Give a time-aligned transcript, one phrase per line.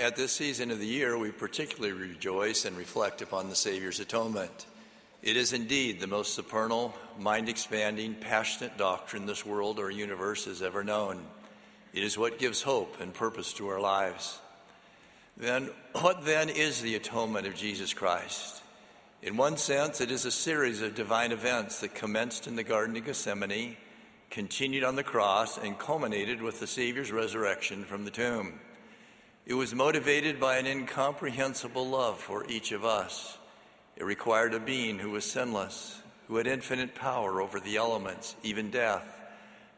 [0.00, 4.64] At this season of the year, we particularly rejoice and reflect upon the Savior's atonement.
[5.22, 10.62] It is indeed the most supernal, mind expanding, passionate doctrine this world or universe has
[10.62, 11.22] ever known.
[11.92, 14.40] It is what gives hope and purpose to our lives.
[15.36, 18.62] Then, what then is the atonement of Jesus Christ?
[19.20, 22.96] In one sense, it is a series of divine events that commenced in the Garden
[22.96, 23.76] of Gethsemane,
[24.30, 28.58] continued on the cross, and culminated with the Savior's resurrection from the tomb.
[29.44, 33.38] It was motivated by an incomprehensible love for each of us.
[33.96, 38.70] It required a being who was sinless, who had infinite power over the elements, even
[38.70, 39.20] death,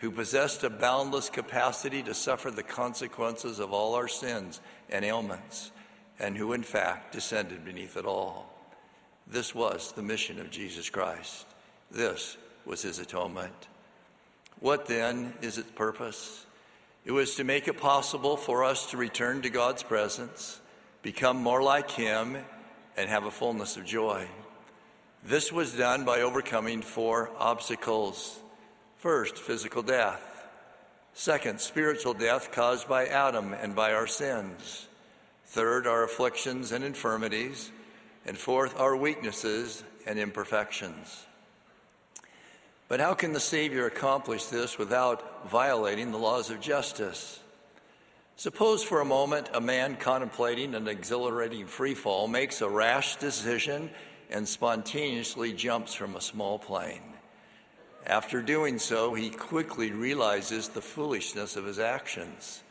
[0.01, 4.61] who possessed a boundless capacity to suffer the consequences of all our sins
[4.91, 5.71] and ailments,
[6.19, 8.55] and who in fact descended beneath it all.
[9.27, 11.47] This was the mission of Jesus Christ.
[11.91, 12.37] This
[12.67, 13.69] was his atonement.
[14.61, 16.45] What then is its purpose?
[17.05, 20.61] It was to make it possible for us to return to God's presence,
[21.03, 22.39] become more like Him,
[22.97, 24.27] and have a fullness of joy.
[25.23, 28.39] This was done by overcoming four obstacles.
[28.99, 30.23] First, physical death.
[31.13, 34.87] Second, spiritual death caused by Adam and by our sins.
[35.47, 37.71] Third, our afflictions and infirmities.
[38.27, 41.27] And fourth, our weaknesses and imperfections.
[42.89, 47.41] But how can the Savior accomplish this without violating the laws of justice?
[48.37, 53.91] Suppose for a moment a man contemplating an exhilarating free fall makes a rash decision
[54.31, 57.15] and spontaneously jumps from a small plane.
[58.07, 62.63] After doing so, he quickly realizes the foolishness of his actions.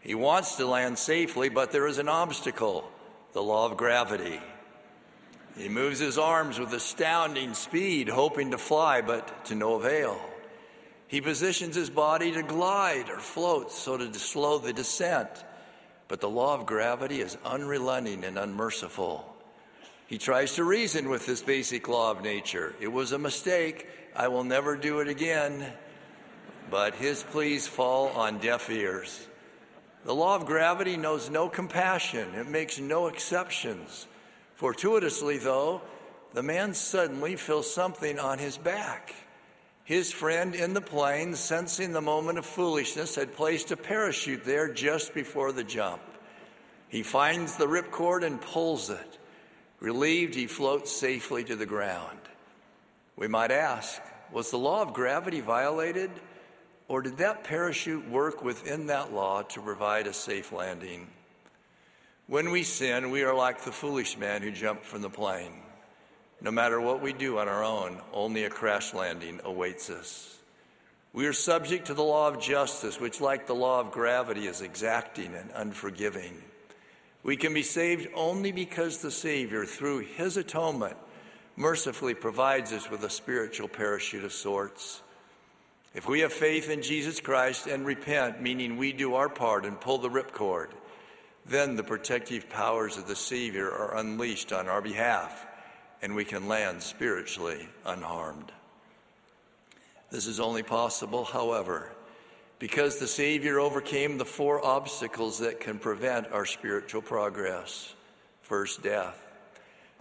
[0.00, 2.90] He wants to land safely, but there is an obstacle
[3.32, 4.40] the law of gravity.
[5.56, 10.20] He moves his arms with astounding speed, hoping to fly, but to no avail.
[11.06, 15.28] He positions his body to glide or float so to slow the descent,
[16.08, 19.32] but the law of gravity is unrelenting and unmerciful.
[20.06, 22.74] He tries to reason with this basic law of nature.
[22.80, 23.86] It was a mistake.
[24.14, 25.72] I will never do it again.
[26.70, 29.26] But his pleas fall on deaf ears.
[30.04, 34.06] The law of gravity knows no compassion, it makes no exceptions.
[34.54, 35.82] Fortuitously, though,
[36.32, 39.14] the man suddenly feels something on his back.
[39.84, 44.72] His friend in the plane, sensing the moment of foolishness, had placed a parachute there
[44.72, 46.00] just before the jump.
[46.88, 49.18] He finds the ripcord and pulls it.
[49.80, 52.18] Relieved, he floats safely to the ground.
[53.16, 54.00] We might ask
[54.32, 56.10] was the law of gravity violated,
[56.88, 61.06] or did that parachute work within that law to provide a safe landing?
[62.26, 65.52] When we sin, we are like the foolish man who jumped from the plane.
[66.40, 70.38] No matter what we do on our own, only a crash landing awaits us.
[71.12, 74.62] We are subject to the law of justice, which, like the law of gravity, is
[74.62, 76.42] exacting and unforgiving.
[77.22, 80.96] We can be saved only because the Savior, through his atonement,
[81.56, 85.02] mercifully provides us with a spiritual parachute of sorts.
[85.94, 89.80] If we have faith in Jesus Christ and repent, meaning we do our part and
[89.80, 90.68] pull the ripcord,
[91.46, 95.46] then the protective powers of the Savior are unleashed on our behalf,
[96.00, 98.50] and we can land spiritually unharmed.
[100.10, 101.90] This is only possible, however,
[102.58, 107.94] because the Savior overcame the four obstacles that can prevent our spiritual progress.
[108.42, 109.20] First, death.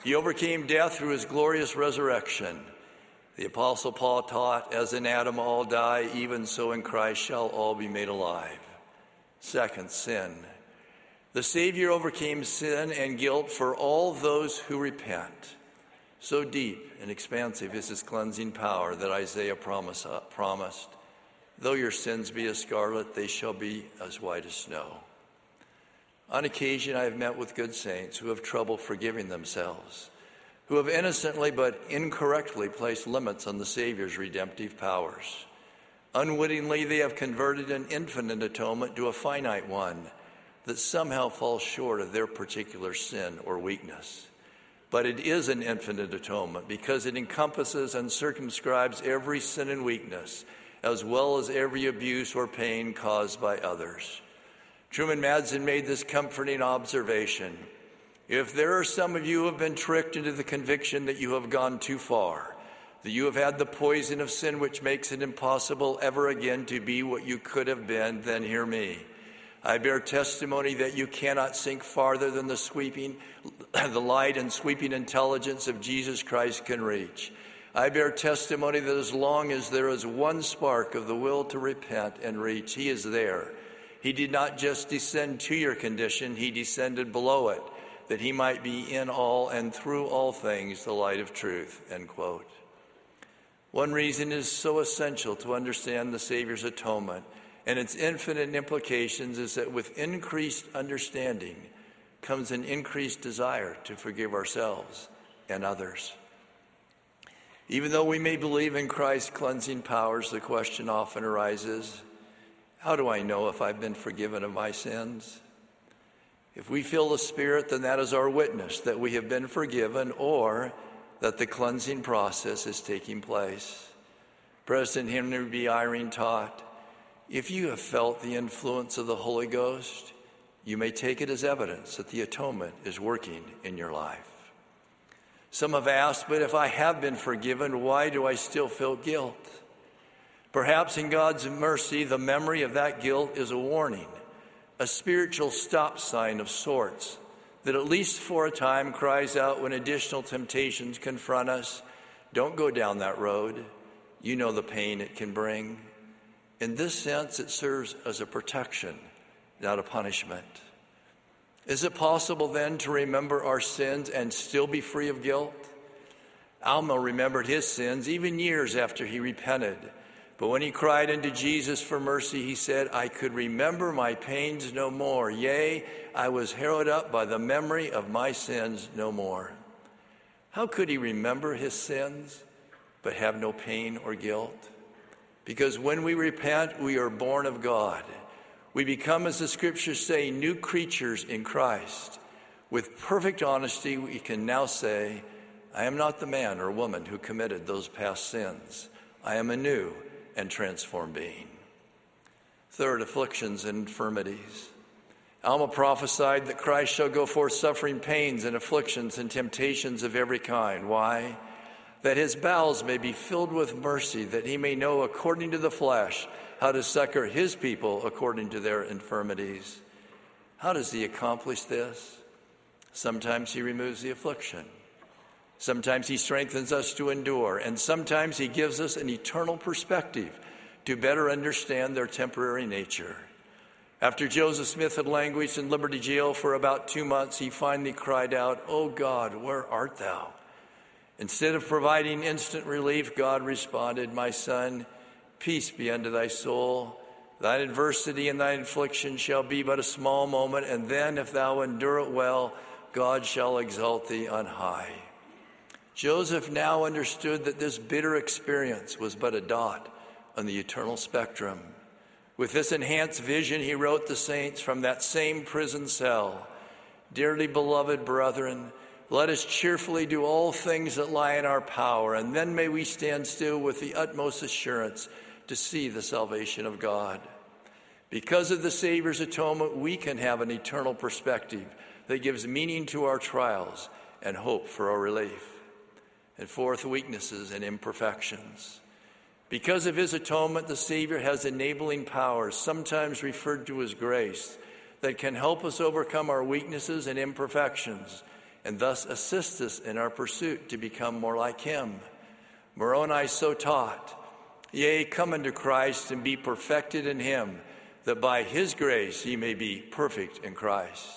[0.04, 2.60] He overcame death through his glorious resurrection.
[3.36, 7.74] The Apostle Paul taught, As in Adam all die, even so in Christ shall all
[7.74, 8.60] be made alive.
[9.40, 10.36] Second, sin.
[11.34, 15.56] The Savior overcame sin and guilt for all those who repent.
[16.20, 20.90] So deep and expansive is his cleansing power that Isaiah promise, uh, promised
[21.58, 24.98] Though your sins be as scarlet, they shall be as white as snow.
[26.30, 30.10] On occasion, I have met with good saints who have trouble forgiving themselves,
[30.68, 35.46] who have innocently but incorrectly placed limits on the Savior's redemptive powers.
[36.16, 40.08] Unwittingly, they have converted an infinite atonement to a finite one
[40.66, 44.28] that somehow falls short of their particular sin or weakness.
[44.90, 50.46] But it is an infinite atonement because it encompasses and circumscribes every sin and weakness,
[50.84, 54.22] as well as every abuse or pain caused by others.
[54.92, 57.58] Truman Madsen made this comforting observation.
[58.28, 61.34] If there are some of you who have been tricked into the conviction that you
[61.34, 62.56] have gone too far,
[63.02, 66.80] that you have had the poison of sin which makes it impossible ever again to
[66.80, 69.00] be what you could have been, then hear me.
[69.66, 73.16] I bear testimony that you cannot sink farther than the sweeping,
[73.74, 77.32] the light and sweeping intelligence of Jesus Christ can reach.
[77.74, 81.60] I bear testimony that as long as there is one spark of the will to
[81.60, 83.54] repent and reach, He is there.
[84.02, 87.64] He did not just descend to your condition, He descended below it,
[88.10, 91.82] that He might be in all and through all things the light of truth.
[91.90, 92.52] End quote.
[93.72, 97.24] One reason is so essential to understand the Savior's atonement
[97.66, 101.56] and its infinite implications is that with increased understanding
[102.22, 105.08] comes an increased desire to forgive ourselves
[105.50, 106.14] and others.
[107.70, 112.02] Even though we may believe in Christ's cleansing powers, the question often arises
[112.80, 115.40] how do I know if I've been forgiven of my sins?
[116.54, 120.12] If we feel the Spirit, then that is our witness that we have been forgiven
[120.18, 120.74] or
[121.22, 123.88] that the cleansing process is taking place.
[124.66, 125.64] President Henry B.
[125.68, 126.62] Eyring taught
[127.34, 130.14] if you have felt the influence of the Holy Ghost,
[130.64, 134.30] you may take it as evidence that the atonement is working in your life.
[135.50, 139.50] Some have asked, but if I have been forgiven, why do I still feel guilt?
[140.52, 144.08] Perhaps in God's mercy, the memory of that guilt is a warning,
[144.78, 147.18] a spiritual stop sign of sorts
[147.64, 151.82] that at least for a time cries out when additional temptations confront us
[152.32, 153.66] don't go down that road.
[154.22, 155.80] You know the pain it can bring.
[156.64, 158.96] In this sense, it serves as a protection,
[159.60, 160.46] not a punishment.
[161.66, 165.54] Is it possible then to remember our sins and still be free of guilt?
[166.64, 169.78] Alma remembered his sins even years after he repented.
[170.38, 174.72] But when he cried unto Jesus for mercy, he said, I could remember my pains
[174.72, 175.30] no more.
[175.30, 175.84] Yea,
[176.16, 179.52] I was harrowed up by the memory of my sins no more.
[180.52, 182.42] How could he remember his sins
[183.02, 184.70] but have no pain or guilt?
[185.46, 188.04] Because when we repent, we are born of God.
[188.74, 192.20] We become, as the scriptures say, new creatures in Christ.
[192.70, 195.22] With perfect honesty, we can now say,
[195.76, 198.90] I am not the man or woman who committed those past sins.
[199.24, 199.94] I am a new
[200.36, 201.48] and transformed being.
[202.72, 204.70] Third, afflictions and infirmities.
[205.44, 210.40] Alma prophesied that Christ shall go forth suffering pains and afflictions and temptations of every
[210.40, 210.88] kind.
[210.88, 211.38] Why?
[212.04, 215.72] That his bowels may be filled with mercy, that he may know according to the
[215.72, 216.28] flesh
[216.60, 219.82] how to succor his people according to their infirmities.
[220.58, 222.18] How does he accomplish this?
[222.94, 224.66] Sometimes he removes the affliction.
[225.58, 227.58] Sometimes he strengthens us to endure.
[227.58, 230.38] And sometimes he gives us an eternal perspective
[230.86, 233.16] to better understand their temporary nature.
[234.02, 238.34] After Joseph Smith had languished in Liberty Jail for about two months, he finally cried
[238.34, 240.34] out, Oh God, where art thou?
[241.20, 244.86] Instead of providing instant relief, God responded, My son,
[245.44, 247.02] Peace be unto thy soul.
[247.42, 251.62] Thine adversity and thine affliction shall be but a small moment, and then, if thou
[251.62, 252.54] endure it well,
[252.94, 254.94] God shall exalt thee on high.
[255.96, 259.94] Joseph now understood that this bitter experience was but a dot
[260.38, 261.60] on the eternal spectrum.
[262.38, 266.48] With this enhanced vision, he wrote the saints from that same prison cell
[267.14, 268.72] Dearly beloved brethren,
[269.10, 272.84] let us cheerfully do all things that lie in our power, and then may we
[272.84, 275.10] stand still with the utmost assurance
[275.48, 277.20] to see the salvation of God.
[278.10, 281.66] Because of the Savior's atonement, we can have an eternal perspective
[282.08, 283.90] that gives meaning to our trials
[284.22, 285.50] and hope for our relief.
[286.38, 288.80] And fourth, weaknesses and imperfections.
[289.50, 294.58] Because of his atonement, the Savior has enabling powers, sometimes referred to as grace,
[295.02, 298.24] that can help us overcome our weaknesses and imperfections
[298.66, 302.00] and thus assist us in our pursuit to become more like him.
[302.76, 304.20] Moroni so taught
[304.74, 307.62] Yea, come unto Christ and be perfected in him,
[308.06, 311.08] that by his grace ye may be perfect in Christ.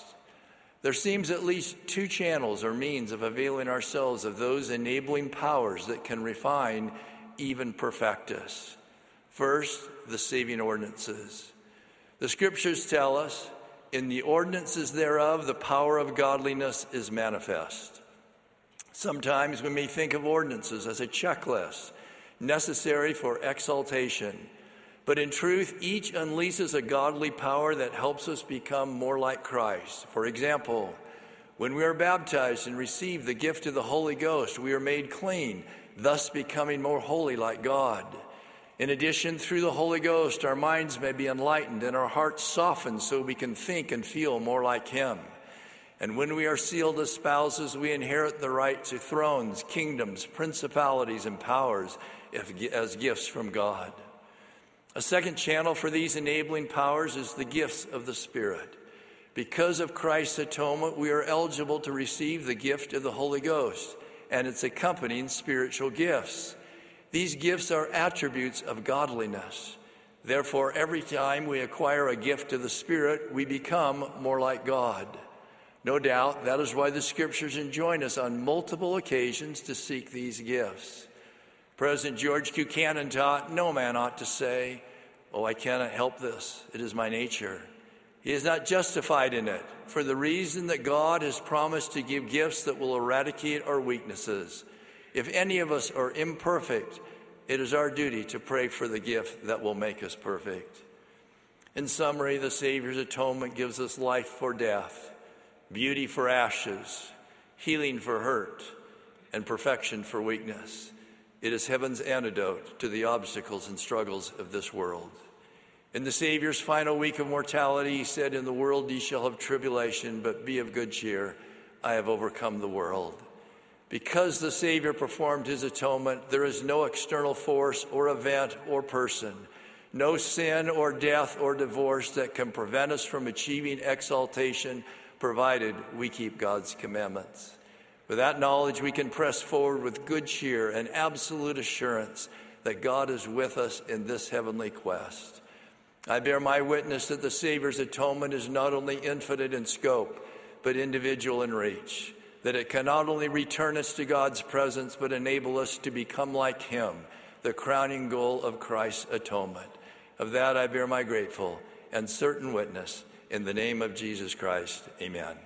[0.83, 5.87] There seems at least two channels or means of availing ourselves of those enabling powers
[5.87, 6.91] that can refine,
[7.39, 8.77] even perfect us.
[9.29, 11.51] First, the saving ordinances.
[12.19, 13.49] The scriptures tell us,
[13.91, 18.01] in the ordinances thereof, the power of godliness is manifest.
[18.91, 21.91] Sometimes we may think of ordinances as a checklist
[22.39, 24.37] necessary for exaltation.
[25.05, 30.05] But in truth, each unleashes a godly power that helps us become more like Christ.
[30.07, 30.93] For example,
[31.57, 35.09] when we are baptized and receive the gift of the Holy Ghost, we are made
[35.09, 35.63] clean,
[35.95, 38.05] thus becoming more holy like God.
[38.79, 43.01] In addition, through the Holy Ghost, our minds may be enlightened and our hearts softened
[43.01, 45.17] so we can think and feel more like Him.
[45.99, 51.25] And when we are sealed as spouses, we inherit the right to thrones, kingdoms, principalities,
[51.25, 51.97] and powers
[52.71, 53.91] as gifts from God.
[54.93, 58.75] A second channel for these enabling powers is the gifts of the Spirit.
[59.33, 63.95] Because of Christ's atonement, we are eligible to receive the gift of the Holy Ghost
[64.29, 66.55] and its accompanying spiritual gifts.
[67.11, 69.77] These gifts are attributes of godliness.
[70.23, 75.07] Therefore, every time we acquire a gift of the Spirit, we become more like God.
[75.85, 80.41] No doubt that is why the scriptures enjoin us on multiple occasions to seek these
[80.41, 81.07] gifts.
[81.77, 82.65] President George Q.
[82.65, 84.83] Cannon taught no man ought to say,
[85.33, 87.61] Oh, I cannot help this, it is my nature.
[88.21, 92.29] He is not justified in it for the reason that God has promised to give
[92.29, 94.65] gifts that will eradicate our weaknesses.
[95.17, 96.99] If any of us are imperfect,
[97.47, 100.77] it is our duty to pray for the gift that will make us perfect.
[101.73, 105.11] In summary, the Savior's atonement gives us life for death,
[105.71, 107.11] beauty for ashes,
[107.55, 108.63] healing for hurt,
[109.33, 110.91] and perfection for weakness.
[111.41, 115.09] It is heaven's antidote to the obstacles and struggles of this world.
[115.95, 119.39] In the Savior's final week of mortality, he said, In the world ye shall have
[119.39, 121.35] tribulation, but be of good cheer.
[121.83, 123.23] I have overcome the world.
[123.89, 129.33] Because the Savior performed his atonement, there is no external force or event or person,
[129.93, 134.83] no sin or death or divorce that can prevent us from achieving exaltation,
[135.19, 137.55] provided we keep God's commandments.
[138.09, 142.27] With that knowledge, we can press forward with good cheer and absolute assurance
[142.63, 145.41] that God is with us in this heavenly quest.
[146.09, 150.25] I bear my witness that the Savior's atonement is not only infinite in scope,
[150.63, 152.13] but individual in reach
[152.43, 156.33] that it can not only return us to God's presence, but enable us to become
[156.33, 156.93] like Him,
[157.41, 159.69] the crowning goal of Christ's atonement.
[160.19, 161.59] Of that I bear my grateful
[161.91, 163.03] and certain witness.
[163.29, 165.37] In the name of Jesus Christ, amen.